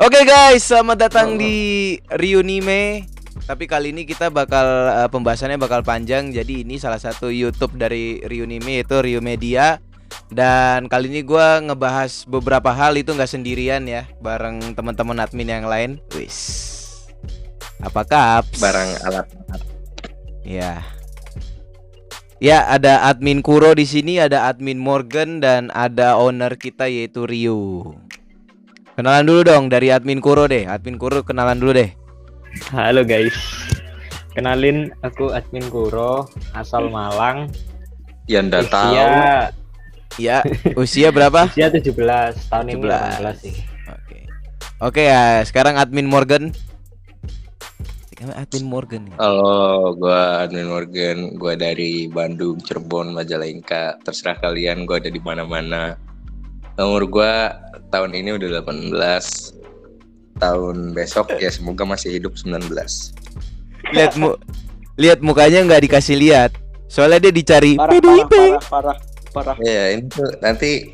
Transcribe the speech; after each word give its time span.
Oke 0.00 0.24
guys, 0.24 0.64
selamat 0.64 0.96
datang 0.96 1.36
di 1.36 1.92
Riunime. 2.08 3.04
Tapi 3.44 3.68
kali 3.68 3.92
ini 3.92 4.08
kita 4.08 4.32
bakal 4.32 4.64
uh, 4.88 5.12
pembahasannya 5.12 5.60
bakal 5.60 5.84
panjang. 5.84 6.32
Jadi 6.32 6.64
ini 6.64 6.80
salah 6.80 6.96
satu 6.96 7.28
YouTube 7.28 7.76
dari 7.76 8.16
Riunime 8.24 8.80
itu 8.80 8.96
Rio 8.96 9.20
Media. 9.20 9.76
Dan 10.32 10.88
kali 10.88 11.12
ini 11.12 11.20
gua 11.20 11.60
ngebahas 11.60 12.24
beberapa 12.24 12.72
hal 12.72 12.96
itu 12.96 13.12
nggak 13.12 13.28
sendirian 13.28 13.84
ya, 13.84 14.08
bareng 14.24 14.72
teman-teman 14.72 15.20
admin 15.20 15.52
yang 15.52 15.68
lain. 15.68 16.00
Wis. 16.16 16.48
Apa 17.84 18.00
kaps? 18.08 18.56
barang 18.56 19.04
alat 19.04 19.28
Ya. 20.48 20.80
Ya, 22.40 22.64
ada 22.72 23.04
admin 23.04 23.44
Kuro 23.44 23.76
di 23.76 23.84
sini, 23.84 24.16
ada 24.16 24.48
admin 24.48 24.80
Morgan 24.80 25.44
dan 25.44 25.68
ada 25.76 26.16
owner 26.16 26.56
kita 26.56 26.88
yaitu 26.88 27.28
Rio. 27.28 28.00
Kenalan 29.00 29.24
dulu 29.24 29.40
dong 29.48 29.72
dari 29.72 29.88
admin 29.88 30.20
Kuro 30.20 30.44
deh. 30.44 30.68
Admin 30.68 31.00
Kuro 31.00 31.24
kenalan 31.24 31.56
dulu 31.56 31.72
deh. 31.72 31.88
Halo 32.68 33.00
guys, 33.00 33.32
kenalin 34.36 34.92
aku 35.00 35.32
admin 35.32 35.64
Kuro, 35.72 36.28
asal 36.52 36.92
Malang. 36.92 37.48
yang 38.28 38.52
udah 38.52 38.60
tahu 38.68 38.92
Usia, 38.92 39.08
Ya, 40.20 40.38
usia 40.76 41.08
berapa? 41.08 41.48
usia 41.48 41.72
17 41.72 42.44
tahun 42.52 42.76
ini 42.76 42.76
17. 42.76 43.24
18 43.24 43.40
sih. 43.40 43.54
Oke. 43.88 44.18
Oke 44.84 45.02
ya, 45.08 45.40
sekarang 45.48 45.80
admin 45.80 46.04
Morgan. 46.04 46.52
Admin 48.36 48.68
Morgan. 48.68 49.08
ya. 49.08 49.16
Halo, 49.16 49.96
gua 49.96 50.44
Admin 50.44 50.68
Morgan, 50.68 51.40
gua 51.40 51.56
dari 51.56 52.04
Bandung, 52.04 52.60
Cirebon, 52.60 53.16
Majalengka. 53.16 53.96
Terserah 54.04 54.36
kalian, 54.36 54.84
gua 54.84 55.00
ada 55.00 55.08
di 55.08 55.24
mana-mana. 55.24 55.96
Umur 56.76 57.08
gua 57.08 57.56
tahun 57.90 58.14
ini 58.14 58.38
udah 58.38 58.62
18. 58.62 58.94
Tahun 60.40 60.76
besok 60.96 61.36
ya 61.36 61.52
semoga 61.52 61.84
masih 61.84 62.16
hidup 62.16 62.38
19. 62.38 62.70
Lihat 63.92 64.16
mu 64.16 64.38
lihat 64.96 65.20
mukanya 65.20 65.66
nggak 65.66 65.90
dikasih 65.90 66.16
lihat. 66.16 66.54
Soalnya 66.90 67.28
dia 67.28 67.32
dicari 67.34 67.76
parah, 67.76 67.92
PDIP. 67.92 68.32
parah, 68.32 68.62
parah, 68.66 68.66
parah, 68.66 68.96
parah. 69.54 69.56
Ya, 69.62 69.94
ini 69.94 70.08
tuh 70.08 70.26
nanti 70.40 70.90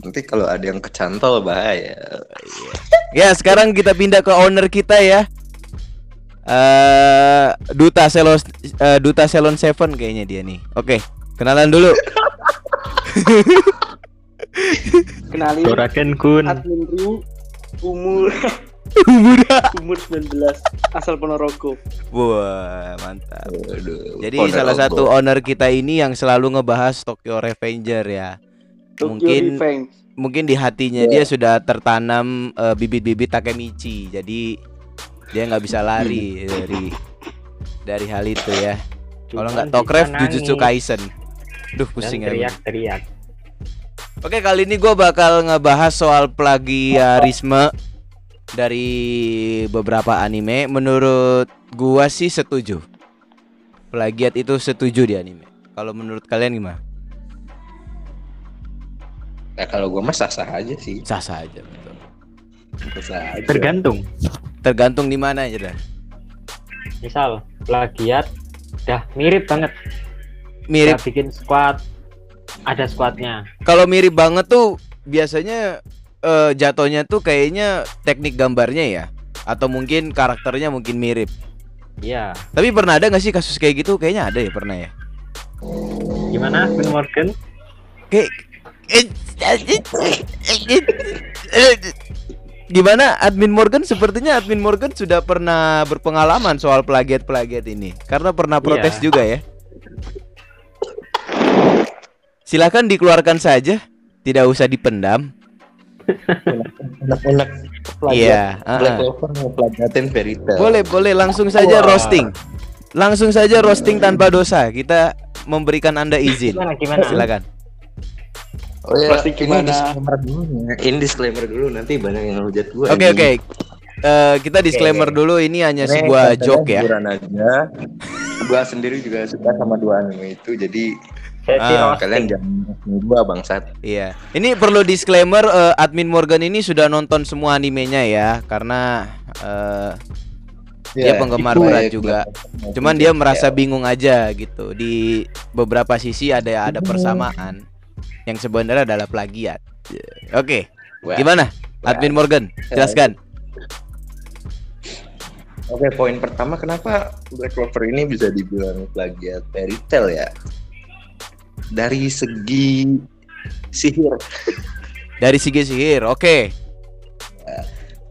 nanti 0.00 0.20
kalau 0.24 0.48
ada 0.48 0.64
yang 0.64 0.80
kecantol 0.80 1.44
bahaya. 1.44 1.96
Ya, 3.12 3.28
sekarang 3.36 3.76
kita 3.76 3.92
pindah 3.92 4.24
ke 4.24 4.32
owner 4.32 4.72
kita 4.72 4.96
ya. 5.00 5.28
Eh 6.42 7.48
Duta 7.76 8.10
Selon 8.10 8.40
eh, 8.64 8.98
Duta 8.98 9.30
Selon 9.30 9.54
Seven 9.54 9.94
kayaknya 9.94 10.24
dia 10.26 10.40
nih. 10.42 10.58
Oke, 10.74 10.98
kenalan 11.38 11.70
dulu. 11.70 11.92
Kenalin 15.28 15.64
Doraken 15.64 16.14
Kun. 16.14 16.44
admin 16.44 16.84
Ru 16.86 17.24
umur 17.80 18.28
Muda. 19.08 19.72
umur 19.80 19.96
19 19.96 20.28
asal 20.92 21.16
Ponorogo. 21.16 21.80
Wah, 22.10 22.92
mantap. 23.00 23.48
Waduh, 23.48 24.20
Jadi 24.20 24.36
Ponorogo. 24.36 24.52
salah 24.54 24.76
satu 24.76 25.02
owner 25.08 25.40
kita 25.40 25.66
ini 25.66 25.98
yang 25.98 26.12
selalu 26.12 26.52
ngebahas 26.54 27.00
Tokyo 27.00 27.40
Revenger 27.40 28.04
ya. 28.04 28.30
Tokyo 28.92 29.08
Mungkin 29.08 29.42
Revenge. 29.56 29.86
mungkin 30.12 30.44
di 30.44 30.52
hatinya 30.52 31.08
dia 31.08 31.24
sudah 31.24 31.56
tertanam 31.58 32.52
eh, 32.52 32.74
bibit-bibit 32.76 33.32
Takemichi. 33.32 34.12
Jadi 34.12 34.60
dia 35.32 35.48
nggak 35.48 35.62
bisa 35.62 35.80
lari 35.80 36.44
dari 36.44 36.92
dari 37.82 38.06
hal 38.06 38.22
itu 38.22 38.52
ya. 38.52 38.76
Kalau 39.26 39.48
nggak 39.48 39.72
Tokrev 39.72 40.12
Jujutsu 40.20 40.54
Kaisen. 40.54 41.00
Duh 41.72 41.88
pusing 41.88 42.20
ya. 42.20 42.28
teriak-teriak. 42.28 43.02
Oke 44.22 44.38
kali 44.38 44.62
ini 44.62 44.78
gue 44.78 44.94
bakal 44.94 45.42
ngebahas 45.42 45.90
soal 45.90 46.30
plagiarisme 46.30 47.74
dari 48.54 48.88
beberapa 49.66 50.22
anime. 50.22 50.70
Menurut 50.70 51.50
gua 51.74 52.06
sih 52.06 52.30
setuju. 52.30 52.78
Plagiat 53.90 54.38
itu 54.38 54.56
setuju 54.62 55.10
di 55.10 55.18
anime. 55.18 55.42
Kalau 55.74 55.90
menurut 55.90 56.22
kalian 56.30 56.54
gimana? 56.54 56.78
Ya 59.58 59.66
kalau 59.66 59.90
gua 59.90 60.06
mah 60.06 60.16
sah-sah 60.16 60.48
aja 60.48 60.78
sih. 60.78 61.02
Sah 61.02 61.20
sah 61.20 61.42
aja. 61.42 61.58
betul. 61.58 63.02
Sah 63.02 63.36
aja. 63.36 63.44
Tergantung. 63.50 64.06
Tergantung 64.62 65.10
di 65.10 65.18
mana 65.18 65.50
aja 65.50 65.74
dah. 65.74 65.76
Misal 67.02 67.42
plagiat 67.66 68.30
dah 68.86 69.02
mirip 69.18 69.50
banget. 69.50 69.74
Mirip. 70.70 71.02
Kita 71.02 71.10
bikin 71.10 71.28
squad 71.34 71.82
ada 72.62 72.84
squadnya. 72.86 73.46
Kalau 73.64 73.84
mirip 73.88 74.14
banget 74.14 74.46
tuh 74.48 74.76
biasanya 75.04 75.82
eh, 76.22 76.50
jatuhnya 76.54 77.04
tuh 77.08 77.20
kayaknya 77.24 77.82
teknik 78.06 78.36
gambarnya 78.38 78.84
ya. 78.86 79.04
Atau 79.42 79.66
mungkin 79.66 80.14
karakternya 80.14 80.70
mungkin 80.70 80.98
mirip. 81.02 81.28
Iya. 82.00 82.32
Tapi 82.54 82.70
pernah 82.72 82.96
ada 82.96 83.10
nggak 83.10 83.22
sih 83.22 83.34
kasus 83.34 83.58
kayak 83.58 83.84
gitu? 83.84 83.98
Kayaknya 83.98 84.30
ada 84.30 84.38
ya 84.40 84.50
pernah 84.54 84.76
ya. 84.78 84.90
Gimana 86.32 86.66
Admin 86.70 86.88
Morgan? 86.90 87.28
Kayak 88.10 88.28
Gimana 92.72 93.20
admin 93.20 93.52
Morgan 93.52 93.84
sepertinya 93.84 94.40
admin 94.40 94.56
Morgan 94.56 94.96
sudah 94.96 95.20
pernah 95.20 95.84
berpengalaman 95.84 96.56
soal 96.56 96.80
plagiat-plagiat 96.80 97.68
ini 97.68 97.92
karena 98.08 98.32
pernah 98.32 98.64
protes 98.64 98.96
Iya. 98.96 99.02
juga 99.04 99.20
ya. 99.20 99.44
Silakan 102.52 102.84
dikeluarkan 102.84 103.40
saja, 103.40 103.80
tidak 104.28 104.44
usah 104.44 104.68
dipendam. 104.68 105.32
Enak-enak. 107.00 107.48
Iya, 108.12 108.60
Black. 108.60 108.96
Clover 109.00 109.32
Fairy 110.12 110.36
Tail. 110.36 110.58
Boleh, 110.60 110.84
boleh 110.84 111.16
langsung 111.16 111.48
saja 111.48 111.80
Wah. 111.80 111.96
roasting. 111.96 112.28
Langsung 112.92 113.32
saja 113.32 113.64
roasting 113.64 113.96
tanpa 114.04 114.28
dosa. 114.28 114.68
Kita 114.68 115.16
memberikan 115.48 115.96
Anda 115.96 116.20
izin. 116.20 116.52
Gimana 116.52 116.76
gimana? 116.76 117.08
Silakan. 117.08 117.40
Oh 118.84 119.00
ya, 119.00 119.08
Pasti 119.16 119.32
ini 119.32 119.38
gimana? 119.48 119.72
disclaimer 119.72 120.16
dulu 120.20 120.42
ya. 120.44 120.74
Ini 120.76 120.96
disclaimer 121.00 121.44
dulu 121.48 121.66
nanti 121.72 121.92
banyak 121.96 122.22
yang 122.36 122.44
hujat 122.44 122.66
gua. 122.76 122.92
Oke, 122.92 123.00
nih. 123.00 123.08
oke. 123.16 123.30
Eh, 124.04 124.36
kita 124.44 124.58
disclaimer 124.60 125.08
dulu 125.08 125.40
ini 125.40 125.64
hanya 125.64 125.88
Ini 125.88 126.04
sebuah 126.04 126.36
joke 126.36 126.68
ya. 126.68 126.84
aja. 126.84 127.72
Gua 128.44 128.60
sendiri 128.68 129.00
juga 129.00 129.24
suka 129.24 129.56
sama 129.56 129.80
dua 129.80 130.04
anime 130.04 130.36
itu, 130.36 130.52
jadi 130.52 130.92
Sesi 131.42 131.74
Ah, 131.74 131.98
kalian 131.98 132.30
jangan 132.30 132.50
gua 133.02 133.26
bangsat. 133.26 133.66
Iya. 133.82 134.14
Ini 134.30 134.54
perlu 134.54 134.86
disclaimer 134.86 135.42
eh, 135.42 135.74
admin 135.74 136.06
Morgan 136.06 136.38
ini 136.38 136.62
sudah 136.62 136.86
nonton 136.86 137.26
semua 137.26 137.58
animenya 137.58 138.06
ya 138.06 138.28
karena 138.46 139.10
eh, 139.42 139.92
Dia 140.92 141.16
penggemar 141.16 141.56
itu 141.56 141.62
berat 141.64 141.82
ya, 141.82 141.90
juga. 141.90 142.18
gua- 142.22 142.72
cuman 142.76 142.94
dia 142.94 143.10
merasa 143.10 143.50
bingung 143.50 143.82
aja 143.82 144.30
gitu. 144.30 144.70
Di 144.70 145.26
beberapa 145.50 145.98
sisi 145.98 146.30
ada 146.30 146.68
ada 146.68 146.78
persamaan 146.78 147.66
yang 148.22 148.38
sebenarnya 148.38 148.86
adalah 148.86 149.10
plagiat. 149.10 149.58
Oke. 150.30 150.70
Wah. 151.02 151.18
Gimana? 151.18 151.50
Admin 151.82 152.14
Morgan, 152.14 152.46
jelaskan. 152.70 153.18
Oke, 155.66 155.88
poin 155.90 156.20
pertama 156.20 156.54
kenapa 156.54 157.10
Black 157.32 157.56
Clover 157.56 157.88
ini 157.88 158.04
bisa 158.04 158.28
dibilang 158.28 158.86
plagiat 158.92 159.42
fairy 159.50 159.74
tale 159.88 160.14
ya? 160.14 160.28
Dari 161.68 162.06
segi 162.06 162.98
sihir. 163.68 164.14
Dari 165.18 165.38
segi 165.38 165.62
sihir. 165.62 166.04
Oke. 166.04 166.52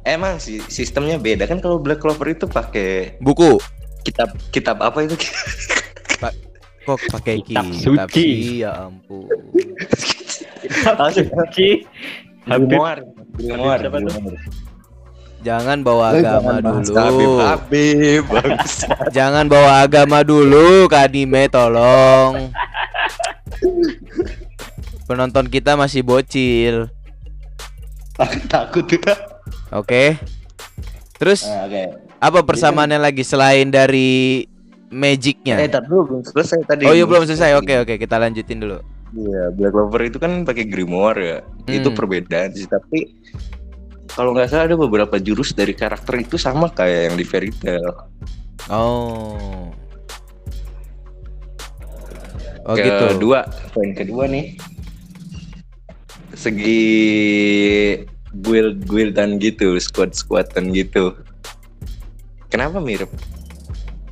Emang 0.02 0.38
sih 0.38 0.58
sistemnya 0.66 1.16
beda 1.16 1.46
kan 1.46 1.62
kalau 1.62 1.78
Black 1.78 2.02
Clover 2.02 2.26
itu 2.28 2.46
pakai 2.46 3.22
Buku. 3.22 3.62
kitab 4.02 4.34
kitab 4.50 4.82
apa 4.82 5.06
itu? 5.06 5.14
Kok 6.82 6.98
pakai 7.14 7.38
Kitab 7.40 7.70
kitab 7.70 8.10
suci. 8.10 8.18
sih? 8.18 8.32
Ya 8.60 8.90
ampun. 8.90 9.30
Langsung 10.98 11.30
Suci. 11.30 11.86
Grimoire. 12.42 13.06
Grimoire. 13.38 13.86
Grimoire. 13.86 14.42
Jangan 15.42 15.82
bawa 15.82 16.14
Eh, 16.14 16.22
agama 16.22 16.58
jangan 16.58 16.82
dulu. 16.82 16.98
Habib, 16.98 17.32
Habib, 17.40 18.22
bagus. 18.26 18.74
Jangan 19.12 19.46
bawa 19.46 19.72
agama 19.82 20.22
dulu 20.22 20.86
ke 20.86 20.98
anime 20.98 21.46
tolong. 21.48 22.50
Penonton 25.06 25.48
kita 25.48 25.76
masih 25.76 26.02
bocil. 26.02 26.88
takut 28.14 28.44
takut 28.48 28.86
ya. 28.88 29.16
Oke. 29.72 30.18
Terus 31.16 31.42
Nah, 31.44 31.66
Oke. 31.66 31.84
apa 32.18 32.40
persamaannya 32.42 32.98
lagi 32.98 33.22
selain 33.22 33.68
dari 33.68 34.44
Eh, 34.44 34.92
magicnya? 34.92 35.56
tapi 35.66 35.88
belum 35.88 36.06
belum 36.06 36.24
selesai 36.26 36.60
tadi. 36.66 36.84
Oh 36.84 36.92
iya 36.92 37.06
belum 37.06 37.24
selesai. 37.24 37.56
Oke 37.56 37.80
oke 37.80 37.96
kita 37.96 38.18
lanjutin 38.18 38.60
dulu. 38.60 38.78
Iya, 39.12 39.52
Black 39.52 39.72
Clover 39.72 40.02
itu 40.04 40.18
kan 40.18 40.44
pakai 40.44 40.64
grimoire 40.66 41.20
ya. 41.20 41.38
Itu 41.66 41.92
Hmm. 41.92 41.98
perbedaan 41.98 42.52
sih, 42.52 42.64
tapi 42.64 43.12
kalau 44.08 44.32
nggak 44.32 44.48
salah 44.48 44.68
ada 44.68 44.76
beberapa 44.76 45.16
jurus 45.18 45.52
dari 45.52 45.72
karakter 45.72 46.20
itu 46.20 46.36
sama 46.36 46.68
kayak 46.68 47.12
yang 47.12 47.16
di 47.16 47.24
Fairy 47.24 47.52
Tail. 47.54 47.88
Oh. 48.68 49.72
Oh 52.70 52.78
gitu. 52.78 53.04
Kedua, 53.18 53.46
poin 53.74 53.92
kedua 53.98 54.30
nih. 54.30 54.58
Segi 56.38 56.84
guild 58.42 58.86
guildan 58.88 59.42
gitu, 59.42 59.76
squad 59.82 60.14
squadan 60.16 60.72
gitu. 60.72 61.18
Kenapa 62.52 62.80
mirip? 62.80 63.10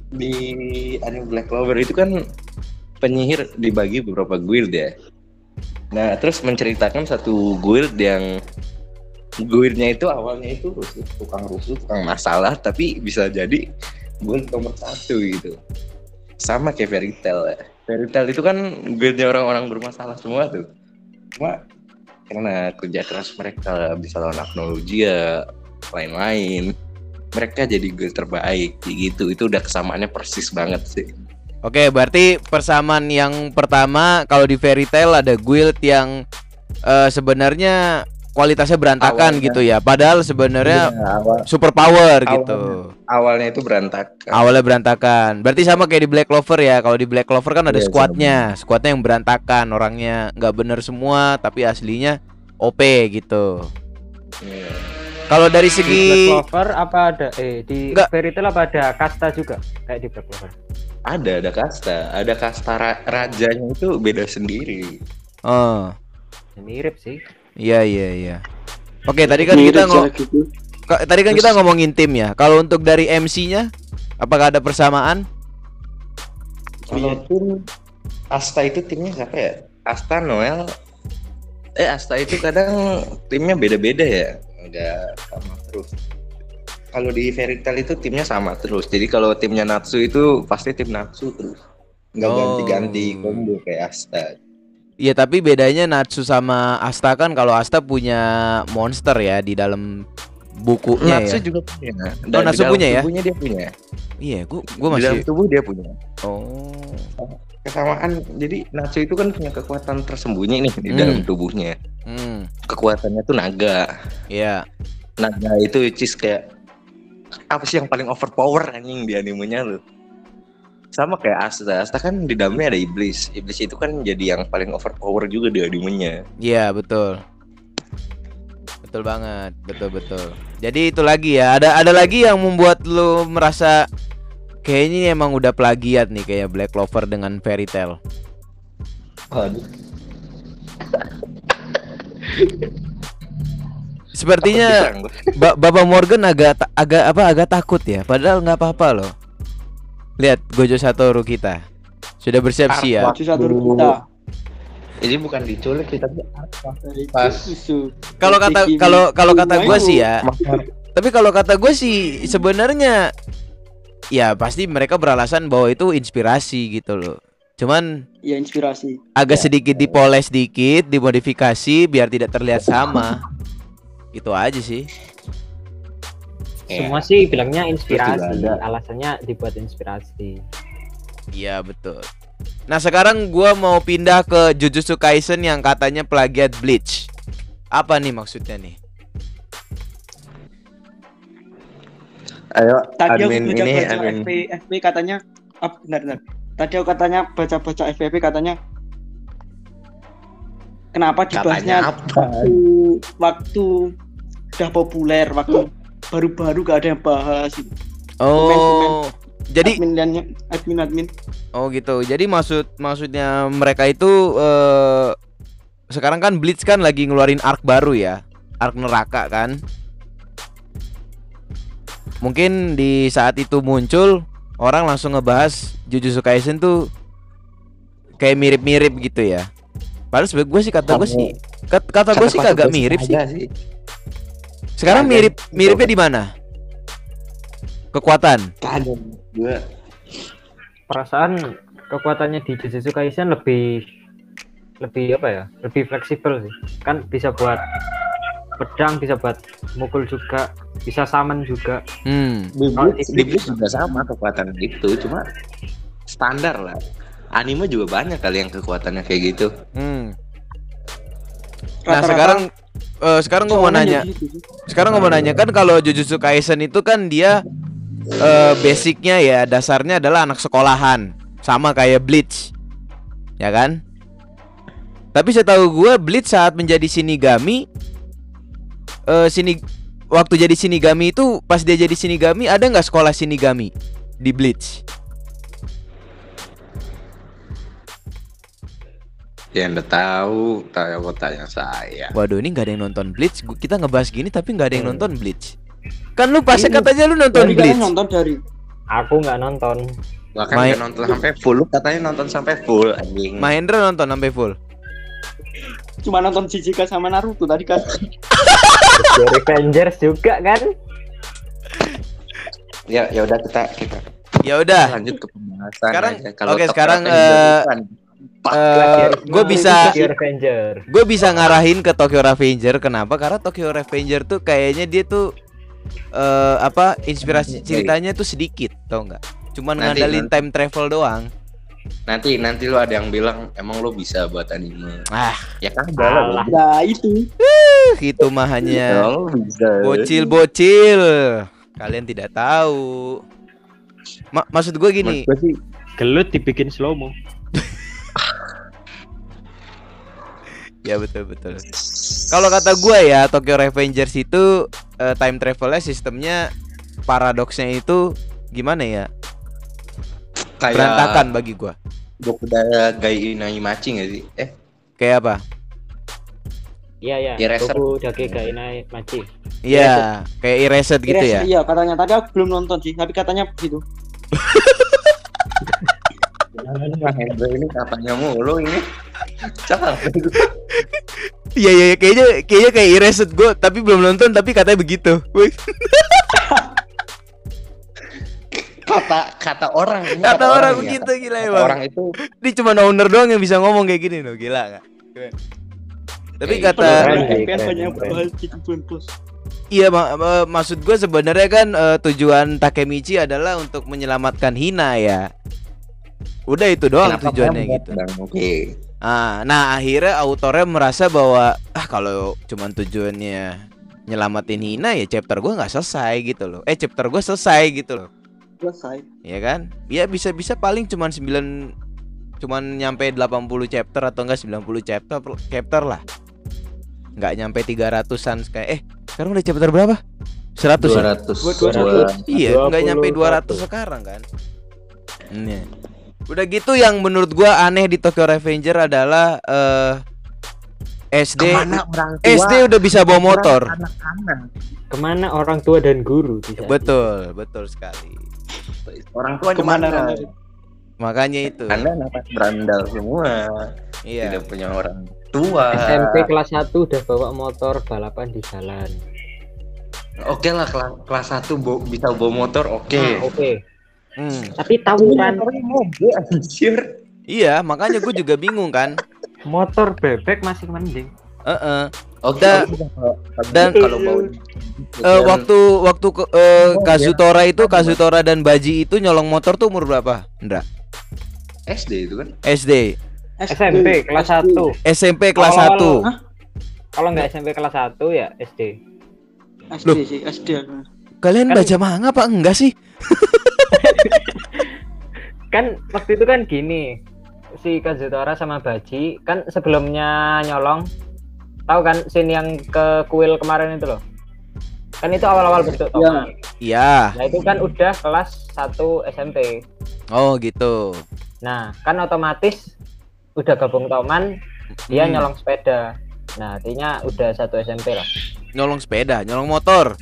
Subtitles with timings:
[0.09, 2.25] Di anime Black Clover itu kan
[2.99, 4.91] penyihir dibagi beberapa guild ya.
[5.89, 8.37] Nah, terus menceritakan satu guild yang
[9.39, 13.71] guildnya itu awalnya itu rusuh, tukang rusuh, tukang masalah, tapi bisa jadi
[14.19, 15.55] guild nomor satu gitu.
[16.39, 17.59] Sama kayak Fairy Tail ya.
[17.83, 18.57] Fairy Tail itu kan
[18.95, 20.71] guildnya orang-orang bermasalah semua tuh.
[21.35, 21.67] Cuma
[22.31, 25.43] karena kerja keras mereka bisa lawan teknologi ya,
[25.91, 26.71] lain-lain.
[27.29, 29.29] Mereka jadi guild terbaik gitu.
[29.29, 31.07] Itu udah kesamaannya persis banget sih.
[31.59, 36.23] Oke, berarti persamaan yang pertama kalau di Fairy Tail ada guild yang
[36.87, 38.07] eh, sebenarnya
[38.39, 39.43] kualitasnya berantakan Awalnya.
[39.43, 39.77] gitu ya.
[39.77, 42.31] Padahal sebenarnya Iya, awal, super power Awalnya.
[42.39, 42.61] gitu.
[43.03, 44.29] awalnya itu berantakan.
[44.31, 45.31] Awalnya berantakan.
[45.43, 46.79] Berarti sama kayak di Black Clover ya.
[46.79, 51.35] Kalau di Black Clover kan ada Iya, squadnya, squadnya yang berantakan, orangnya nggak bener semua,
[51.35, 52.23] tapi aslinya
[52.55, 52.79] OP
[53.11, 53.67] gitu.
[54.39, 54.71] Iya.
[55.27, 58.07] Kalau dari Di segi Black Clover apa ada eh di Enggak.
[58.07, 60.49] Fairy Tail apa ada kasta juga kayak di Black Clover?
[61.01, 64.99] Ada, ada kasta, ada kasta ra- rajanya itu beda sendiri.
[65.41, 65.91] oh,
[66.53, 67.23] Ya, mirip sih.
[67.55, 68.37] Iya iya iya.
[69.05, 70.39] Oke, tadi kan Mirip kita ngo- ya gitu.
[71.05, 72.33] tadi kan Terus- kita ngomongin tim ya.
[72.33, 73.69] Kalau untuk dari MC-nya
[74.17, 75.23] apakah ada persamaan?
[76.83, 77.61] Kalau tim
[78.27, 79.51] Asta itu timnya siapa ya?
[79.83, 80.69] Asta Noel.
[81.73, 85.89] Eh Asta itu kadang timnya beda-beda ya, nggak sama terus.
[86.89, 88.85] Kalau di Fairy Tail itu timnya sama terus.
[88.85, 91.61] Jadi kalau timnya Natsu itu pasti tim Natsu terus.
[92.11, 92.35] Nggak Oh.
[92.35, 94.33] ganti-ganti combo kayak Asta.
[94.99, 98.19] Iya, tapi bedanya Natsu sama Asta kan kalau Asta punya
[98.69, 100.03] monster ya di dalam
[100.59, 101.41] bukunya Natsu ya.
[101.41, 101.91] juga punya.
[102.27, 103.01] Oh, Natsu punya ya?
[103.01, 103.67] Tubuhnya dia punya.
[104.19, 105.87] Iya, gua gua Di dalam masih tubuh dia punya.
[106.21, 106.91] Oh.
[107.59, 108.11] Kesamaan.
[108.35, 110.99] Jadi Natsu itu kan punya kekuatan tersembunyi nih di Hmm.
[110.99, 111.79] dalam tubuhnya.
[112.03, 113.87] Hmm, Kekuatannya tuh naga.
[114.27, 114.67] iya.
[115.15, 116.47] naga itu which is kayak
[117.47, 119.79] apa sih yang paling overpower anjing di animenya lu
[120.99, 124.75] sama kayak Asta Asta kan di dalamnya ada iblis iblis itu kan jadi yang paling
[124.75, 127.23] overpower juga di animenya Iya, betul.
[128.83, 130.25] Betul banget, betul betul.
[130.59, 131.55] Jadi itu lagi ya.
[131.55, 133.85] Ada ada lagi yang membuat lu merasa
[134.59, 138.01] kayaknya ini emang udah plagiat nih kayak Black Clover dengan Fairy Tail.
[144.09, 144.99] Sepertinya
[145.37, 148.01] Ba- Bapak Morgan agak agak apa agak takut ya.
[148.03, 149.11] Padahal nggak apa-apa loh.
[150.19, 151.63] Lihat Gojo Satoru kita
[152.19, 153.15] sudah bersiap siap.
[153.15, 153.91] Baju satu kita.
[154.99, 157.31] ini bukan diculik Dari Pas.
[157.31, 157.87] susu.
[158.19, 160.19] Kalau kata kalau kalau kata gue sih ya,
[160.91, 161.95] tapi kalau kata gue sih
[162.27, 163.15] sebenarnya
[164.11, 167.17] ya pasti mereka beralasan bahwa itu inspirasi gitu loh.
[167.55, 168.99] Cuman Ya inspirasi.
[169.15, 169.43] agak Ya.
[169.47, 173.23] sedikit dipoles dikit, dimodifikasi biar tidak terlihat sama.
[174.11, 174.83] Itu aja sih.
[176.69, 176.85] Ya.
[176.85, 178.45] Semua sih bilangnya inspirasi.
[178.45, 180.37] Alasannya dibuat inspirasi.
[181.33, 181.99] Iya betul.
[182.69, 187.09] Nah sekarang gua mau pindah ke Jujutsu Kaisen yang katanya plagiat Bleach.
[187.73, 188.77] Apa nih maksudnya nih?
[192.57, 195.15] ayo Tadi aku admin ini baca-baca admin FP, FP katanya
[195.61, 196.19] ah, benar benar.
[196.57, 198.53] Tadi aku katanya baca-baca FVP katanya
[200.91, 202.23] kenapa dibahasnya waktu
[203.21, 203.65] waktu
[204.57, 205.69] udah populer waktu
[206.09, 207.53] baru-baru gak ada yang bahas
[208.19, 209.07] Oh,
[209.47, 210.09] jadi admin dan
[210.51, 211.07] admin admin
[211.55, 212.03] oh gitu.
[212.03, 215.15] Jadi maksud maksudnya mereka itu eh
[215.87, 218.27] sekarang kan Bleach kan lagi ngeluarin arc baru ya,
[218.59, 219.55] arc neraka kan.
[222.19, 224.27] Mungkin di saat itu muncul
[224.59, 226.91] orang langsung ngebahas Jujutsu Kaisen tuh
[228.19, 229.47] kayak mirip-mirip gitu ya.
[230.11, 231.27] Padahal sebenernya gue sih kata gue sih
[231.71, 233.15] kat- kata gue sih kagak mirip sih
[234.79, 236.21] Sekarang mirip miripnya di mana?
[237.91, 238.55] Kekuatan.
[238.63, 238.87] kagak
[239.35, 239.55] gue
[240.87, 241.35] Perasaan
[241.91, 243.83] kekuatannya di Jujutsu Kaisen lebih
[244.79, 245.43] lebih apa ya?
[245.67, 246.53] Lebih fleksibel sih.
[246.79, 247.59] Kan bisa buat
[248.55, 249.35] pedang, bisa buat
[249.75, 250.47] mukul juga,
[250.87, 251.83] bisa summon juga.
[252.07, 252.47] Hmm.
[252.55, 255.27] Di juga sama kekuatan itu, cuma
[256.07, 256.79] standar lah.
[257.35, 259.47] Anime juga banyak kali yang kekuatannya kayak gitu.
[259.75, 260.15] Hmm.
[261.83, 262.47] Nah, sekarang
[263.01, 264.03] eh, sekarang gue mau nanya.
[264.03, 264.39] gitu.
[264.67, 267.41] Sekarang gue mau nanya kan kalau Jujutsu Kaisen itu kan dia
[268.07, 272.51] eh, basicnya ya dasarnya adalah anak sekolahan sama kayak Bleach,
[273.39, 273.79] ya kan?
[275.09, 277.65] Tapi setahu gue Bleach saat menjadi Shinigami,
[279.09, 279.57] eh sini
[280.11, 283.73] waktu jadi Shinigami itu pas dia jadi Shinigami ada nggak sekolah Shinigami
[284.19, 284.83] di Bleach?
[289.49, 292.13] Ya anda tahu, tahu tanya saya.
[292.13, 293.41] Waduh, ini nggak ada yang nonton Bleach.
[293.57, 294.93] Kita ngebahas gini tapi nggak ada yang Hmm.
[294.93, 295.57] nonton Bleach.
[296.13, 297.79] Kan lu pas Ini- katanya lu nonton Dari Bleach.
[297.79, 298.35] nonton dari
[298.85, 299.77] Aku nggak nonton.
[300.33, 303.37] Bahkan Main- dia nonton sampai full, lu katanya nonton sampai full anjing.
[303.37, 304.53] Mahendra nonton sampai full.
[305.99, 307.81] cuma nonton Jijika sama Naruto tadi kan.
[309.27, 310.61] Revengers juga kan?
[312.87, 313.97] Ya ya udah kita kita
[314.41, 314.95] Ya udah.
[314.95, 316.29] lanjut ke pembahasan Sekarang- aja.
[316.31, 317.61] oke, Tokyo sekarang, eh,
[318.19, 318.51] bukan.
[318.51, 320.71] Eh, gue bisa Tokyo Revenger.
[320.83, 325.31] gue bisa ngarahin ke Tokyo Revenger kenapa karena Tokyo Revenger tuh kayaknya dia tuh
[326.09, 330.33] eh apa inspirasi ceritanya tuh sedikit tau nggak cuman Nanti, ngandalin nanti.
[330.33, 331.23] time travel doang
[332.03, 335.01] nanti nanti lu ada yang bilang emang lu bisa buat anime.
[335.09, 336.43] ah Ya kan Alah.
[336.45, 337.25] Nah itu
[337.97, 339.81] itu mah hanya bisa.
[339.81, 341.01] bocil-bocil
[341.73, 343.23] kalian tidak tahu
[344.29, 345.53] Ma- maksud gue gini Maksud gua sih,
[345.95, 347.09] Gelut dibikin slow mo.
[350.87, 351.59] Ya betul betul
[352.29, 354.67] kalau kata gue ya Tokyo Revengers itu
[354.99, 356.37] eh, time travelnya sistemnya
[357.03, 358.15] paradoksnya itu
[358.53, 359.05] gimana ya
[360.59, 361.73] kayak berantakan bagi gue
[362.19, 364.23] Bokuda Gai Inai Machi gak sih?
[364.35, 364.49] Eh,
[364.99, 365.35] kayak apa
[366.99, 367.33] Iya ya.
[367.39, 367.75] Eraser.
[367.79, 369.23] Goku Dake Gainai Machi.
[369.63, 371.47] Iya, kayak erased gitu ya.
[371.47, 373.79] Iya katanya tadi aku belum nonton sih, tapi katanya begitu.
[376.59, 378.79] Hendro ini katanya mulu ini.
[379.63, 379.95] Cakap.
[381.51, 385.17] Iya iya iya, kayaknya kayaknya kayak erased gue tapi belum nonton tapi katanya begitu.
[385.33, 385.49] Wih,
[388.81, 390.79] kata kata orang ini Kata orang ya.
[390.79, 391.63] begitu gila Kata emang.
[391.63, 392.03] orang itu
[392.41, 394.83] Ini cuma owner doang yang bisa ngomong kayak gini loh, gila nggak?
[396.39, 396.89] Tapi Kayak kata
[399.69, 405.29] iya ma- ma- maksud gue sebenarnya kan eh, tujuan Takemichi adalah untuk menyelamatkan Hina ya.
[406.45, 407.89] Udah itu doang kenapa tujuannya gitu.
[408.19, 408.49] Oke.
[408.99, 413.71] Ah, nah akhirnya autornya merasa bahwa ah kalau cuman tujuannya
[414.03, 416.61] nyelamatin Hina ya chapter gue nggak selesai gitu loh.
[416.67, 418.09] Eh chapter gue selesai gitu loh.
[418.59, 418.99] Selesai.
[419.23, 419.71] ya kan?
[419.87, 426.01] Ya bisa-bisa paling cuman 9 cuman nyampe 80 chapter atau enggak 90 chapter chapter lah.
[427.15, 429.95] Enggak nyampe 300-an kayak eh sekarang udah chapter berapa?
[430.59, 431.15] 100 ya?
[431.23, 431.39] 200.
[431.39, 432.27] Gua 200.
[432.27, 434.21] Iya, enggak nyampe 200 sekarang kan.
[435.31, 435.63] Iya.
[436.29, 439.93] Udah gitu yang menurut gua aneh di Tokyo Revenger adalah eh
[441.09, 442.29] SD Ke mana orang tua?
[442.29, 443.65] SD udah bisa bawa motor.
[443.65, 444.39] Anak-anak.
[444.85, 446.69] Ke mana orang tua dan guru bisa?
[446.69, 448.13] Betul, betul sekali.
[449.11, 450.13] Orang tua Ke mana ke mana?
[450.99, 451.65] Makanya itu.
[451.65, 453.25] Anda napas berandal semua.
[454.05, 454.29] Iya.
[454.29, 455.73] Tidak punya orang tua.
[455.73, 458.89] SMP kelas 1 udah bawa motor balapan di jalan.
[460.29, 463.01] Oke lah kelas kelas 1 bo- bisa bawa motor oke.
[463.01, 463.65] Ah, Oke.
[464.19, 464.43] Hmm.
[464.51, 466.75] Tapi tawuran anjir.
[467.23, 468.99] Iya, makanya gue juga bingung kan.
[469.47, 471.07] motor bebek masih mending.
[471.47, 471.87] Heeh.
[472.19, 472.43] Oke.
[472.43, 473.17] Da- kalau-
[473.55, 474.19] dan- kalau mau
[474.99, 479.87] Eh, waktu waktu ke, eh, Kazutora itu Kazutora dan Baji itu nyolong motor tuh umur
[479.87, 480.27] berapa?
[480.43, 480.59] Ndra.
[481.63, 482.35] SD itu kan.
[482.43, 482.99] SD,
[483.39, 484.75] SMP kelas 1.
[484.83, 485.79] SMP kelas Awal-awal.
[485.79, 486.03] 1.
[486.03, 486.15] Hah?
[486.91, 488.61] Kalau nggak SMP kelas 1 ya SD.
[489.71, 489.95] SD Loh.
[490.03, 490.49] sih, SD.
[491.19, 492.75] Kalian Kan- baca manga apa enggak sih?
[495.49, 497.01] Kan waktu itu kan gini.
[497.57, 500.85] Si Kazutora sama Baji kan sebelumnya nyolong
[501.65, 504.01] tahu kan scene yang ke kuil kemarin itu loh.
[504.99, 506.29] Kan itu awal-awal bentuk tomat.
[506.59, 507.15] Iya.
[507.15, 509.63] Nah, itu kan udah kelas 1 SMP.
[510.11, 510.91] Oh, gitu.
[511.39, 512.75] Nah, kan otomatis
[513.33, 514.43] udah gabung toman,
[514.91, 515.15] dia Hmm.
[515.15, 515.95] nyolong sepeda.
[516.35, 518.03] Nah, artinya udah satu SMP lah.
[518.51, 519.95] Nyolong sepeda, nyolong motor.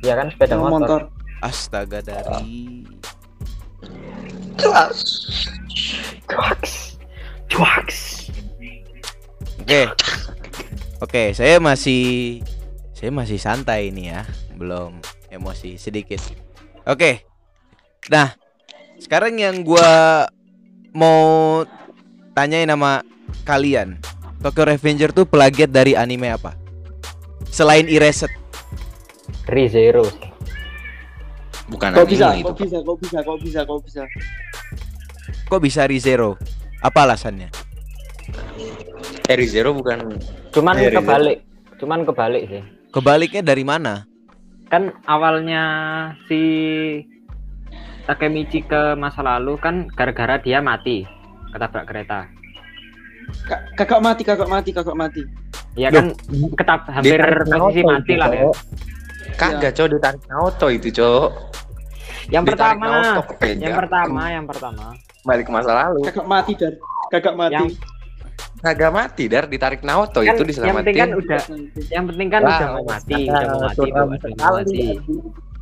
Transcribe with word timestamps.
Ya 0.00 0.16
kan 0.16 0.32
sepeda 0.32 0.56
Sama 0.56 0.72
motor. 0.72 0.80
motor. 0.80 1.00
Astaga 1.44 2.00
dari 2.00 2.80
Cuaks. 4.56 5.36
Cuaks. 7.52 8.00
Oke. 9.60 9.92
Oke, 11.04 11.22
saya 11.36 11.60
masih 11.60 12.40
saya 12.96 13.12
masih 13.12 13.36
santai 13.36 13.92
ini 13.92 14.08
ya, 14.08 14.24
belum 14.56 15.04
emosi 15.28 15.76
sedikit. 15.76 16.24
Oke. 16.88 17.28
Nah, 18.08 18.32
sekarang 18.96 19.36
yang 19.36 19.60
gua 19.60 20.24
mau 20.96 21.60
tanyain 22.32 22.72
nama 22.72 23.04
kalian. 23.44 24.00
Tokyo 24.40 24.72
Revenger 24.72 25.12
tuh 25.12 25.28
plagiat 25.28 25.68
dari 25.68 25.92
anime 25.92 26.32
apa? 26.32 26.56
Selain 27.52 27.84
Erased. 27.84 28.32
Rizero. 29.44 30.08
Bukan 31.66 31.88
Kok 31.90 31.98
anime 31.98 32.12
bisa? 32.12 32.28
itu. 32.34 32.44
Kok 32.44 32.56
bisa? 32.58 32.78
Kok 32.80 32.96
bisa? 32.98 33.18
Kok 33.20 33.38
bisa? 33.40 33.60
Kok 33.64 33.80
bisa? 33.82 34.02
Kok 35.46 35.60
bisa 35.60 35.82
Rizero? 35.84 36.30
Apa 36.80 37.04
alasannya? 37.04 37.48
Eri 39.24 39.46
Zero 39.46 39.72
bukan 39.72 40.20
Cuman 40.52 40.76
Iya, 40.76 40.92
Rizero. 40.92 41.00
kebalik. 41.00 41.38
Cuman 41.76 42.00
kebalik 42.04 42.42
sih. 42.46 42.62
Kebaliknya 42.90 43.42
dari 43.42 43.64
mana? 43.64 44.04
Kan 44.68 44.92
awalnya 45.04 45.62
si 46.26 46.40
Takemichi 48.04 48.60
ke 48.60 48.92
masa 48.94 49.24
lalu 49.24 49.56
kan 49.56 49.88
gara-gara 49.88 50.36
dia 50.36 50.60
mati 50.60 51.08
ketabrak 51.50 51.88
kereta. 51.88 52.28
Ka- 53.48 53.64
Kakak 53.74 54.00
mati, 54.00 54.22
kakak 54.22 54.44
mati, 54.46 54.70
kakak 54.70 54.92
mati. 54.92 55.22
Ya 55.74 55.88
kan 55.88 56.12
ketap 56.54 56.84
hampir 56.86 57.16
posisi 57.48 57.80
mati 57.82 58.12
lah 58.14 58.28
ya. 58.30 58.44
Kagak, 59.34 59.72
Cok, 59.72 59.88
ditarik 59.90 60.22
Naoto 60.28 60.68
itu, 60.68 60.92
Cok. 60.92 61.53
Yang 62.32 62.44
Ditarik 62.52 62.80
pertama, 62.80 62.88
yang 63.44 63.76
pertama, 63.76 64.22
yang 64.30 64.46
pertama. 64.48 64.84
Balik 65.24 65.44
ke 65.48 65.52
masa 65.52 65.72
lalu. 65.72 66.00
Kakak 66.08 66.26
mati 66.28 66.52
dan 66.56 66.72
kakak 67.12 67.34
mati. 67.36 67.54
Yang- 67.56 67.94
kagak 68.64 68.92
mati 68.96 69.24
dar 69.28 69.44
ditarik 69.44 69.84
Naoto 69.84 70.24
Kan 70.24 70.40
itu 70.40 70.56
yang 70.64 70.80
penting 70.80 70.96
kan 70.96 71.08
diselamatin 71.12 71.20
udah 71.20 71.40
yang 71.92 72.04
penting 72.08 72.28
kan 72.32 72.40
Wah, 72.40 72.48
udah 72.56 72.68
mau 72.72 72.84
mati, 72.88 73.20
udah 73.28 73.44
mau 73.44 73.60
mati, 73.60 73.80
udah 73.84 74.04
mau 74.04 74.08
mati. 74.08 74.80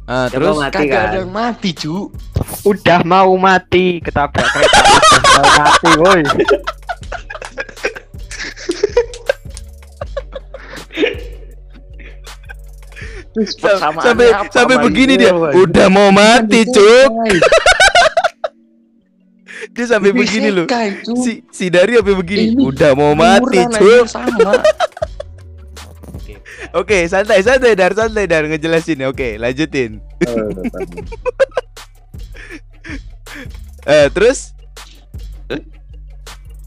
Udah 0.07 0.28
terus 0.31 0.47
mau 0.47 0.62
mati 0.62 0.76
kagak 0.78 0.95
kan. 0.95 1.02
ada 1.11 1.19
yang 1.19 1.33
mati 1.35 1.71
cu 1.75 1.97
Udah 2.62 2.99
mau 3.02 3.33
mati, 3.35 3.87
ketabrak 3.99 4.47
kereta 4.54 4.81
udah 4.87 5.23
mau 5.35 5.50
mati, 5.59 5.88
woi. 5.99 6.23
Sam- 13.32 13.96
sampai 13.96 14.28
sampai 14.48 14.76
begini 14.78 15.16
dia 15.16 15.32
udah 15.32 15.86
mau 15.88 16.10
mati 16.10 16.64
cuk. 16.64 17.08
dia 19.72 19.84
sampai 19.88 20.12
begini 20.12 20.52
loh. 20.52 20.68
si 21.16 21.40
si 21.48 21.68
dari 21.68 21.96
sampai 21.96 22.12
begini 22.12 22.52
Ini 22.52 22.60
udah 22.60 22.92
mau 22.92 23.16
mati 23.16 23.64
cuk. 23.64 24.04
sama. 24.04 24.52
Oke 26.72 27.04
santai 27.04 27.40
santai 27.40 27.72
dar 27.72 27.92
santai 27.92 28.28
dar 28.28 28.44
ngejelasin. 28.44 29.00
Oke 29.04 29.36
lanjutin. 29.36 30.00
Eh 33.82 34.06
terus? 34.12 34.52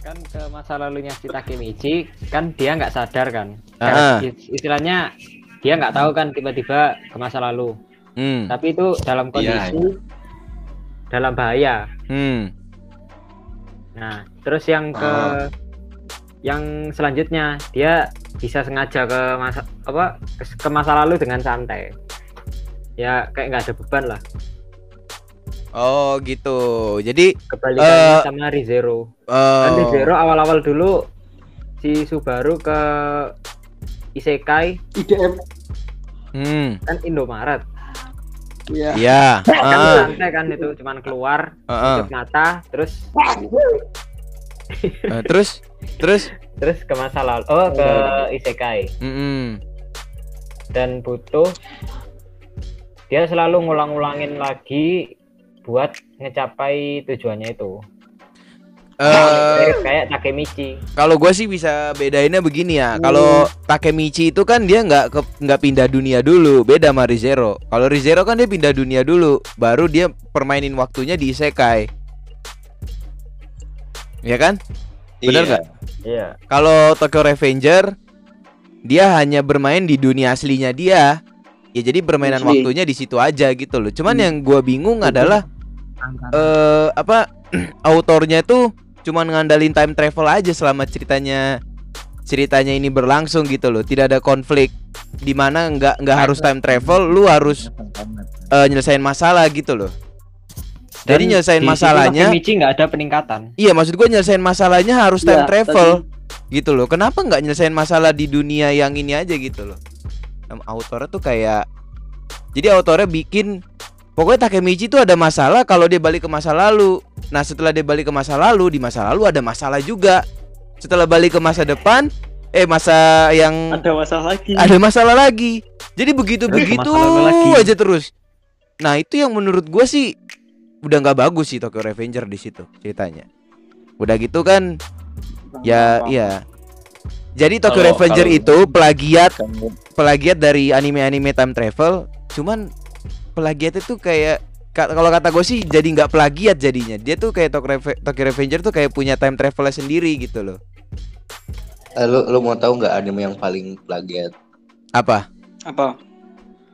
Kan 0.02 0.18
ke 0.22 0.42
masa 0.54 0.78
lalunya 0.78 1.10
si 1.12 1.26
Takemichi, 1.26 2.06
kan 2.30 2.54
dia 2.54 2.78
nggak 2.78 2.94
sadar 2.94 3.28
kan. 3.30 3.48
Ah. 3.80 4.22
Is- 4.22 4.50
Istilahnya 4.52 5.14
dia 5.66 5.74
nggak 5.76 5.92
tahu 5.92 6.14
kan 6.14 6.30
tiba-tiba 6.30 6.94
ke 7.10 7.18
masa 7.18 7.42
lalu. 7.42 7.74
hmm 8.14 8.46
Tapi 8.46 8.72
itu 8.72 8.94
dalam 9.02 9.34
Iya, 9.34 9.66
kondisi 9.66 9.98
dalam 11.08 11.34
bahaya. 11.34 11.90
hmm 12.06 12.42
Nah, 13.96 14.22
terus 14.40 14.68
yang 14.68 14.92
ke 14.92 15.02
Ah. 15.02 15.48
yang 16.40 16.62
selanjutnya 16.92 17.58
dia 17.72 18.06
bisa 18.38 18.62
sengaja 18.62 19.04
ke 19.04 19.20
masa 19.36 19.66
apa 19.84 20.22
ke, 20.38 20.44
ke 20.46 20.70
masa 20.70 20.94
lalu 21.02 21.18
dengan 21.18 21.42
santai. 21.42 21.90
Ya 22.94 23.26
kayak 23.32 23.48
nggak 23.50 23.64
ada 23.66 23.74
beban 23.74 24.04
lah. 24.08 24.22
oh 25.74 26.16
gitu 26.22 26.56
jadi 27.02 27.36
Kebalikannya 27.36 28.16
Eh, 28.16 28.24
sama 28.24 28.48
Rizero. 28.48 29.12
Kan 29.26 29.74
eh 29.74 29.80
Rizero 29.82 30.14
awal-awal 30.14 30.62
dulu 30.62 31.04
si 31.80 32.06
Subaru 32.06 32.56
ke 32.56 32.80
Isekai. 34.16 34.80
IDM 34.96 35.34
hmm. 36.34 36.70
Kan 36.82 36.98
Indomaret. 37.04 37.62
ya 38.66 38.98
ya 38.98 39.46
Kan 39.46 39.62
ah, 39.62 40.10
santai 40.10 40.30
kan 40.34 40.50
itu 40.50 40.74
cuman 40.82 40.98
keluar 41.06 41.54
ah. 41.70 42.02
tutup 42.02 42.10
mata 42.10 42.66
terus 42.74 43.06
Eh, 44.82 45.22
terus? 45.30 45.62
Terus? 46.02 46.34
Terus 46.58 46.82
ke 46.82 46.94
masa 46.98 47.22
lalu 47.22 47.46
oh 47.54 47.70
ke 47.70 47.90
Isekai. 48.34 48.90
Hmm 48.98 49.62
dan 50.76 51.00
butuh 51.00 51.48
dia 53.08 53.24
selalu 53.30 53.64
ngulang-ulangin 53.64 54.36
lagi 54.36 55.16
buat 55.64 55.96
ngecapai 56.20 57.08
tujuannya 57.08 57.56
itu 57.56 57.80
eh 58.96 59.60
Mirip 59.60 59.80
kayak 59.88 60.06
Takemichi 60.08 60.80
kalau 60.94 61.16
gue 61.16 61.32
sih 61.32 61.46
bisa 61.46 61.92
bedainnya 61.94 62.40
begini 62.40 62.80
ya. 62.80 62.96
Kalau 62.98 63.44
Takemichi 63.66 64.32
itu 64.32 64.42
kan 64.42 64.64
dia 64.64 64.80
nggak 64.82 65.06
ke- 65.10 65.36
nggak 65.40 65.60
pindah 65.60 65.88
dunia 65.88 66.20
dulu, 66.20 66.64
beda 66.64 66.90
sama 66.90 67.04
Rizero. 67.04 67.60
Kalau 67.66 67.86
Rizero 67.86 68.24
kan 68.24 68.36
dia 68.36 68.48
pindah 68.48 68.72
dunia 68.72 69.02
dulu, 69.02 69.44
baru 69.56 69.86
dia 69.86 70.08
permainin 70.32 70.72
waktunya 70.74 71.14
di 71.14 71.30
isekai. 71.30 71.92
Ya 74.22 74.38
kan? 74.38 74.58
Bener 75.20 75.34
Iya. 75.38 75.50
nggak? 75.50 75.64
iya 76.04 76.26
Kalau 76.46 76.94
Tokyo 76.94 77.22
Revenger 77.24 77.94
dia 78.82 79.18
hanya 79.18 79.42
bermain 79.42 79.84
di 79.84 79.98
dunia 79.98 80.32
aslinya 80.32 80.72
dia. 80.72 81.20
Ya 81.72 81.82
jadi 81.84 82.00
permainan 82.00 82.40
Asli. 82.40 82.64
waktunya 82.64 82.88
di 82.88 82.96
situ 82.96 83.20
aja 83.20 83.52
gitu 83.52 83.76
loh. 83.78 83.92
Cuman 83.92 84.16
yang 84.16 84.40
gua 84.40 84.64
bingung 84.64 85.04
adalah 85.04 85.44
eh 86.32 86.88
apa 86.90 87.28
autornya 87.84 88.40
itu 88.40 88.72
cuman 89.06 89.30
ngandalin 89.30 89.72
time 89.72 89.94
travel 89.94 90.26
aja 90.26 90.50
selama 90.50 90.90
ceritanya 90.90 91.62
ceritanya 92.26 92.74
ini 92.74 92.90
berlangsung 92.90 93.46
gitu 93.46 93.70
loh. 93.70 93.86
Tidak 93.86 94.10
ada 94.10 94.18
konflik. 94.18 94.74
Di 95.16 95.38
mana 95.38 95.70
nggak 95.70 96.02
nggak 96.02 96.18
harus 96.18 96.42
time 96.42 96.60
travel 96.60 97.08
lu 97.08 97.30
harus 97.30 97.70
eh, 98.50 98.66
nyelesain 98.68 99.00
masalah 99.00 99.46
gitu 99.54 99.78
loh. 99.78 99.92
Jadi 101.06 101.30
Dan 101.30 101.32
nyelesain 101.38 101.62
di 101.62 101.70
situ 101.70 101.74
masalahnya 101.78 102.26
Takemichi 102.34 102.52
nggak 102.58 102.72
ada 102.74 102.86
peningkatan. 102.90 103.40
Iya 103.54 103.72
maksud 103.78 103.94
gue 103.94 104.08
nyelesain 104.10 104.42
masalahnya 104.42 105.06
harus 105.06 105.22
time 105.22 105.46
Iya, 105.46 105.48
travel 105.48 105.90
gitu 106.50 106.74
loh. 106.74 106.90
Kenapa 106.90 107.22
nggak 107.22 107.46
nyelesain 107.46 107.70
masalah 107.70 108.10
di 108.10 108.26
dunia 108.26 108.74
yang 108.74 108.98
ini 108.98 109.14
aja 109.14 109.38
gitu 109.38 109.70
loh? 109.70 109.78
Autornya 110.66 111.06
tuh 111.06 111.22
kayak 111.22 111.70
jadi 112.58 112.74
autornya 112.74 113.06
bikin 113.06 113.62
pokoknya 114.16 114.48
Takemichi 114.48 114.88
tuh 114.88 115.04
ada 115.04 115.14
masalah 115.14 115.62
kalau 115.62 115.86
dia 115.86 116.00
balik 116.00 116.24
ke 116.24 116.30
masa 116.32 116.56
lalu 116.56 117.04
nah 117.30 117.44
setelah 117.44 117.70
dia 117.70 117.84
balik 117.84 118.08
ke 118.08 118.14
masa 118.14 118.34
lalu 118.36 118.74
di 118.74 118.80
masa 118.80 119.04
lalu 119.06 119.28
ada 119.28 119.40
masalah 119.40 119.78
juga 119.78 120.24
setelah 120.76 121.04
balik 121.04 121.36
ke 121.36 121.40
masa 121.40 121.62
depan 121.62 122.08
eh 122.50 122.64
masa 122.64 123.28
yang 123.30 123.76
ada 123.76 123.92
masalah 123.92 124.26
lagi 124.32 124.52
ada 124.56 124.76
masalah 124.80 125.16
lagi. 125.18 125.54
Jadi 125.96 126.12
begitu 126.12 126.48
Terus 126.48 126.56
begitu 126.56 126.92
masalah 126.92 127.24
lagi. 127.28 127.50
aja 127.56 127.74
terus. 127.76 128.04
Nah 128.80 128.96
itu 128.96 129.16
yang 129.16 129.32
menurut 129.32 129.64
gue 129.64 129.84
sih 129.84 130.16
udah 130.80 131.00
nggak 131.00 131.20
bagus 131.20 131.52
sih 131.52 131.60
Tokyo 131.60 131.84
Revenger 131.84 132.24
di 132.24 132.36
situ 132.36 132.64
ceritanya. 132.80 133.28
Udah 133.96 134.16
gitu 134.16 134.44
kan 134.44 134.80
ya 135.64 136.00
iya. 136.08 136.44
Jadi 137.36 137.60
Tokyo 137.60 137.84
Kalau- 137.84 137.88
Revenger 137.92 138.28
kalau- 138.28 138.40
itu 138.40 138.56
plagiat 138.68 139.32
Kamu 139.36 139.68
plagiat 139.92 140.38
dari 140.40 140.72
anime-anime 140.72 141.32
time 141.32 141.52
travel. 141.52 142.08
Cuman 142.32 142.72
plagiat 143.36 143.78
itu 143.78 143.94
kayak 143.96 144.40
ka- 144.72 144.88
kalau 144.88 145.08
kata 145.10 145.28
gue 145.30 145.44
sih 145.44 145.60
jadi 145.62 145.84
nggak 145.86 146.10
plagiat 146.10 146.56
jadinya. 146.56 146.96
Dia 146.96 147.16
tuh 147.16 147.30
kayak 147.30 147.52
Tokyo, 147.52 147.70
Reve- 147.70 148.00
Tokyo 148.00 148.24
Revenger 148.26 148.60
tuh 148.62 148.72
kayak 148.72 148.90
punya 148.90 149.14
time 149.14 149.36
travel 149.36 149.68
sendiri 149.70 150.16
gitu 150.18 150.42
loh. 150.42 150.58
Eh, 151.94 152.04
lu 152.04 152.24
lu 152.26 152.40
mau 152.40 152.52
tahu 152.54 152.76
nggak 152.78 152.92
anime 152.94 153.24
yang 153.24 153.36
paling 153.36 153.80
plagiat 153.82 154.36
Apa? 154.92 155.32
apa 155.64 155.96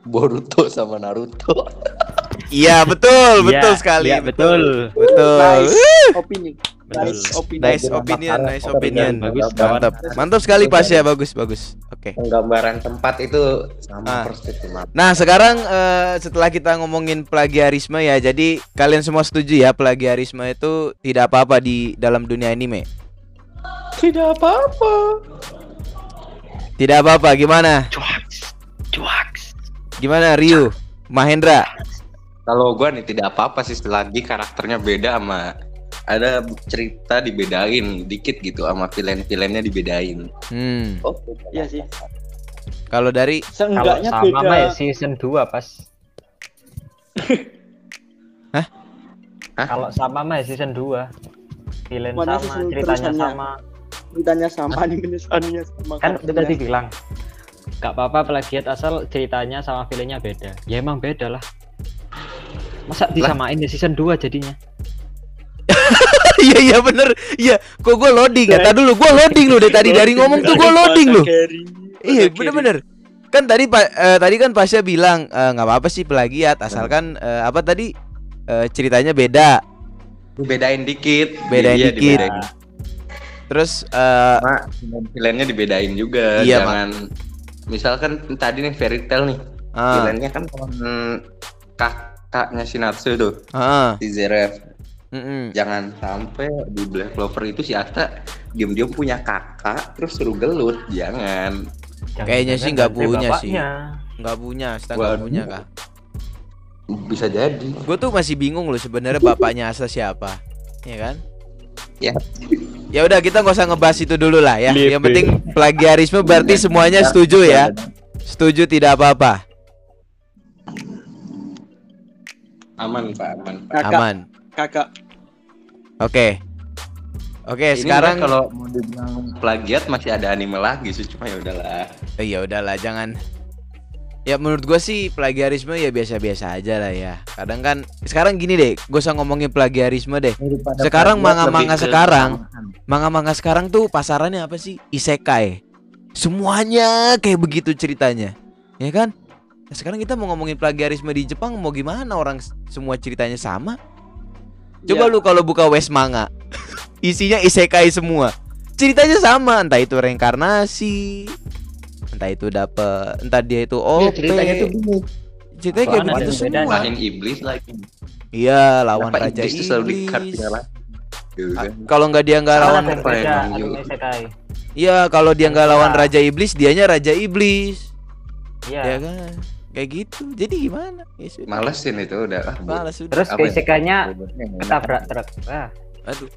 Boruto 0.02 0.66
sama 0.66 0.98
Naruto 0.98 1.62
Iya 2.50 2.82
betul, 2.82 3.40
Iya, 3.40 3.46
betul 3.46 3.72
sekali. 3.78 4.08
iya, 4.10 4.18
betul. 4.18 4.90
Betul. 4.90 5.38
nice 5.62 5.78
opini 6.12 6.50
Betul. 6.92 7.16
nice 7.16 7.32
opini 7.32 7.62
Nice 7.64 7.86
opinion, 7.88 8.38
nice 8.44 8.66
opinion. 8.68 9.14
Bagus. 9.18 9.48
Mantap. 9.56 9.92
Mantap 10.14 10.40
sekali 10.44 10.64
Pas 10.68 10.84
ya, 10.84 11.00
bagus, 11.00 11.32
bagus. 11.32 11.74
Oke. 11.88 12.12
penggambaran 12.18 12.82
tempat 12.82 13.20
itu 13.24 13.68
sama 13.80 14.26
persis 14.26 14.56
Mas. 14.68 14.86
Nah, 14.92 15.16
sekarang 15.16 15.56
eh, 15.56 16.14
setelah 16.20 16.48
kita 16.52 16.76
ngomongin 16.80 17.24
plagiarisme 17.24 17.96
ya, 18.02 18.20
jadi 18.20 18.60
kalian 18.76 19.00
semua 19.00 19.24
setuju 19.24 19.64
ya 19.64 19.70
plagiarisme 19.72 20.42
itu 20.44 20.92
tidak 21.00 21.32
apa-apa 21.32 21.62
di 21.62 21.96
dalam 21.96 22.28
dunia 22.28 22.52
anime. 22.52 22.84
tidak 24.00 24.34
apa-apa 24.36 25.20
Tidak 26.74 26.96
apa-apa, 27.04 27.36
gimana? 27.38 27.86
Cuaks. 27.92 29.54
Gimana 30.02 30.34
Ryu? 30.34 30.74
Mahendra? 31.06 31.62
Kalau 32.42 32.74
gua 32.74 32.90
nih 32.90 33.06
tidak 33.06 33.30
apa-apa 33.36 33.62
sih 33.62 33.78
selagi 33.78 34.18
karakternya 34.26 34.82
beda 34.82 35.22
sama 35.22 35.54
ada 36.04 36.42
cerita 36.66 37.22
dibedain 37.22 38.04
dikit 38.04 38.42
gitu 38.42 38.66
sama 38.66 38.90
villain-villainnya 38.90 39.62
dibedain. 39.62 40.26
Hmm. 40.50 40.98
Oh, 41.02 41.14
Iya 41.50 41.64
sih. 41.66 41.82
Kalau 42.88 43.08
dari 43.08 43.40
Kalau 43.40 43.96
sama 44.02 44.20
beda 44.42 44.56
ya 44.58 44.70
season 44.70 45.16
2 45.16 45.46
pas. 45.46 45.66
Hah? 48.54 48.66
Hah? 49.56 49.66
Kalau 49.66 49.88
sama 49.92 50.20
mah 50.22 50.40
ya 50.40 50.44
season 50.44 50.74
2. 50.74 51.08
Villain 51.88 52.12
Mana 52.12 52.36
sama, 52.36 52.42
season 52.42 52.64
ceritanya 52.68 52.96
terusannya? 53.08 53.22
sama. 53.22 53.48
ceritanya 54.12 54.48
sama 54.48 54.76
animenya 54.84 55.18
animenya 55.30 55.62
sama 55.64 55.94
Kan 55.96 56.12
karakternya. 56.20 56.36
tadi 56.44 56.54
bilang 56.58 56.86
Gak 57.80 57.92
apa-apa 57.94 58.20
plagiat 58.26 58.66
asal 58.66 59.06
ceritanya 59.08 59.58
sama 59.58 59.86
filmnya 59.86 60.18
beda. 60.18 60.52
Ya 60.66 60.78
emang 60.78 60.98
beda 60.98 61.32
lah. 61.32 61.42
Masa 62.84 63.06
disamain 63.08 63.56
ya 63.56 63.66
season 63.66 63.94
2 63.94 64.18
jadinya? 64.18 64.52
Iya 66.46 66.58
iya 66.58 66.78
bener 66.82 67.14
Iya 67.38 67.56
Kok 67.78 67.94
gue 68.02 68.10
loading 68.10 68.48
ya 68.50 68.58
Tadi 68.58 68.82
dulu 68.82 68.98
gue 68.98 69.10
loading 69.14 69.46
loh 69.46 69.58
Dari 69.62 69.70
tadi 69.70 69.90
dari 69.94 70.12
ngomong 70.18 70.42
tuh 70.42 70.54
gue 70.58 70.70
loading 70.74 71.08
loh 71.14 71.24
Iya 72.02 72.32
bener-bener 72.34 72.76
Kan 73.32 73.46
tadi 73.48 73.64
pak 73.64 73.84
eh, 73.96 74.18
tadi 74.20 74.36
kan 74.36 74.50
Pasya 74.52 74.84
bilang 74.84 75.24
eh, 75.30 75.50
nggak 75.56 75.64
apa-apa 75.64 75.88
sih 75.88 76.04
plagiat 76.04 76.60
asalkan 76.60 77.16
eh, 77.16 77.40
apa 77.46 77.64
tadi 77.64 77.94
eh, 78.44 78.66
ceritanya 78.68 79.16
beda 79.16 79.72
dibedain 80.36 80.82
dikit. 80.84 81.36
Bedain 81.52 81.76
Iya, 81.76 81.92
dikit. 81.92 82.18
dibedain. 82.20 82.34
terus 83.52 83.84
eh, 83.92 84.38
Sama 84.40 85.04
villainnya 85.12 85.44
dibedain 85.44 85.92
juga. 85.92 86.40
Iya, 86.40 86.64
Jangan 86.64 86.88
misalkan 87.68 88.12
tadi 88.40 88.64
nih 88.64 88.72
fairy 88.72 89.04
tale 89.04 89.36
nih. 89.36 89.38
Villainnya 89.72 90.30
kan 90.32 90.44
temen 90.48 90.72
kakaknya 91.76 92.64
si 92.64 92.76
Natsu 92.80 93.16
tuh, 93.16 93.32
ah, 93.52 93.96
si 94.00 94.08
Zeref. 94.08 94.56
Mm-mm. 95.12 95.52
Jangan 95.52 95.92
sampai 95.96 96.48
di 96.68 96.88
Black 96.88 97.12
Clover 97.12 97.44
itu 97.46 97.60
si 97.60 97.72
Asta 97.72 98.24
diam-diam 98.50 98.88
punya 98.88 99.20
kakak 99.20 99.92
terus 99.92 100.16
suruh 100.16 100.32
gelut. 100.32 100.80
Jangan. 100.88 101.68
Jangan- 102.10 102.26
Kayaknya 102.26 102.56
sih 102.56 102.70
nggak 102.72 102.90
punya 102.90 103.18
sih. 103.38 103.52
bapaknya. 103.52 103.68
nggak 104.14 104.36
punya, 104.38 104.68
Asta 104.74 104.92
nggak 104.92 105.12
Waduh. 105.12 105.22
punya 105.22 105.42
kah? 105.44 105.64
Bisa 107.06 107.26
jadi. 107.26 107.68
Gue 107.78 107.96
tuh 107.96 108.08
masih 108.08 108.34
bingung 108.34 108.66
loh 108.66 108.76
sebenarnya 108.76 109.18
bapaknya 109.18 109.68
Asta 109.68 109.84
siapa, 109.84 110.40
ya 110.82 110.96
kan? 110.98 111.14
Ya. 111.98 112.12
Ya 112.88 113.00
udah 113.02 113.20
kita 113.20 113.40
nggak 113.40 113.52
usah 113.52 113.64
ngebahas 113.64 113.98
itu 113.98 114.16
dulu 114.16 114.38
lah 114.38 114.58
ya. 114.58 114.70
Lipe. 114.70 114.90
Yang 114.90 115.02
penting 115.02 115.26
plagiarisme 115.52 116.20
berarti 116.20 116.54
semuanya 116.56 117.00
setuju 117.02 117.40
ya. 117.42 117.68
Setuju 118.18 118.64
tidak 118.64 118.96
apa-apa. 118.96 119.44
Aman 122.74 123.12
Pak, 123.12 123.28
aman 123.38 123.56
Pak. 123.62 123.72
Kakak, 123.72 123.92
Aman. 123.94 124.16
kakak. 124.52 124.86
Oke. 126.02 126.42
Oke, 127.42 127.74
Ini 127.74 127.82
sekarang 127.82 128.22
kalau 128.22 128.46
mau 128.54 128.70
dibilang 128.70 129.34
plagiat 129.42 129.90
masih 129.90 130.14
ada 130.14 130.30
anime 130.30 130.58
lagi 130.62 130.94
sih 130.94 131.06
cuma 131.06 131.26
ya 131.26 131.42
udahlah. 131.42 131.90
Eh, 132.18 132.26
ya 132.26 132.38
udahlah 132.46 132.78
jangan 132.78 133.18
Ya 134.22 134.38
menurut 134.38 134.62
gue 134.62 134.78
sih 134.78 135.10
plagiarisme 135.10 135.74
ya 135.74 135.90
biasa-biasa 135.90 136.54
aja 136.54 136.78
lah 136.78 136.94
ya. 136.94 137.18
Kadang 137.26 137.58
kan 137.58 137.76
sekarang 138.06 138.38
gini 138.38 138.54
deh, 138.54 138.72
gue 138.78 139.00
usah 139.02 139.18
ngomongin 139.18 139.50
plagiarisme 139.50 140.14
deh. 140.22 140.30
Sekarang 140.78 141.18
manga-manga 141.18 141.74
sekarang, 141.74 142.46
manga-manga 142.86 143.34
sekarang 143.34 143.66
tuh 143.66 143.90
pasarannya 143.90 144.46
apa 144.46 144.54
sih? 144.62 144.78
Isekai. 144.94 145.66
Semuanya 146.14 147.18
kayak 147.18 147.42
begitu 147.42 147.74
ceritanya. 147.74 148.38
Ya 148.78 148.94
kan? 148.94 149.10
Nah, 149.66 149.74
sekarang 149.74 149.98
kita 149.98 150.14
mau 150.14 150.30
ngomongin 150.30 150.54
plagiarisme 150.54 151.10
di 151.10 151.26
Jepang 151.26 151.58
mau 151.58 151.74
gimana 151.74 152.14
orang 152.14 152.38
semua 152.70 152.94
ceritanya 152.94 153.34
sama? 153.34 153.74
Coba 154.82 155.04
Ya. 155.06 155.12
lu 155.12 155.18
kalau 155.20 155.42
buka 155.42 155.66
West 155.66 155.88
Manga, 155.88 156.26
isinya 157.00 157.38
isekai 157.38 157.86
semua. 157.88 158.34
Ceritanya 158.74 159.14
sama, 159.16 159.62
entah 159.62 159.78
itu 159.78 159.94
reinkarnasi, 159.94 161.30
entah 162.10 162.28
itu 162.28 162.50
dapet, 162.50 163.14
entah 163.22 163.38
dia 163.38 163.62
itu 163.62 163.78
OP. 163.78 164.02
Iya, 164.02 164.10
ceritanya 164.12 164.54
gini. 164.58 164.98
ceritanya 165.62 165.86
kayak 165.86 166.04
begitu 166.04 166.32
semua. 166.34 166.62
Lain 166.66 166.94
iblis 166.98 167.38
lagi. 167.38 167.72
Iya, 168.34 168.82
lawan 168.82 169.12
Kenapa 169.12 169.30
raja 169.30 169.42
iblis 169.44 169.62
selalu 169.62 169.90
ya 170.02 170.48
Ah, 171.56 171.64
kan. 171.64 171.72
Kalau 171.86 172.04
nggak 172.10 172.24
dia 172.26 172.38
nggak 172.42 172.58
lawan, 172.58 172.82
ya, 172.92 173.38
isekai. 173.80 174.20
iya 174.74 174.96
kalau 175.08 175.32
dia 175.32 175.48
nggak 175.48 175.64
Iya. 175.64 175.72
lawan 175.72 175.92
raja 175.94 176.18
iblis, 176.18 176.52
dianya 176.52 176.84
raja 176.84 177.12
iblis, 177.14 177.94
Iya. 178.66 178.82
ya 178.84 178.96
kan? 178.98 179.32
Kayak 179.72 179.88
gitu. 179.88 180.22
Jadi 180.36 180.54
gimana? 180.68 181.02
Ya 181.16 181.28
sudah. 181.32 181.48
Malesin 181.48 181.96
itu 181.96 182.16
udah. 182.28 182.40
Ah, 182.44 182.56
Malas 182.60 182.94
sudah. 183.00 183.12
Terus 183.16 183.28
ya? 183.32 183.36
enak. 183.80 184.04
ketabrak 184.60 185.02
truk. 185.08 185.26
Ah, 185.48 185.68
Aduh. 186.04 186.28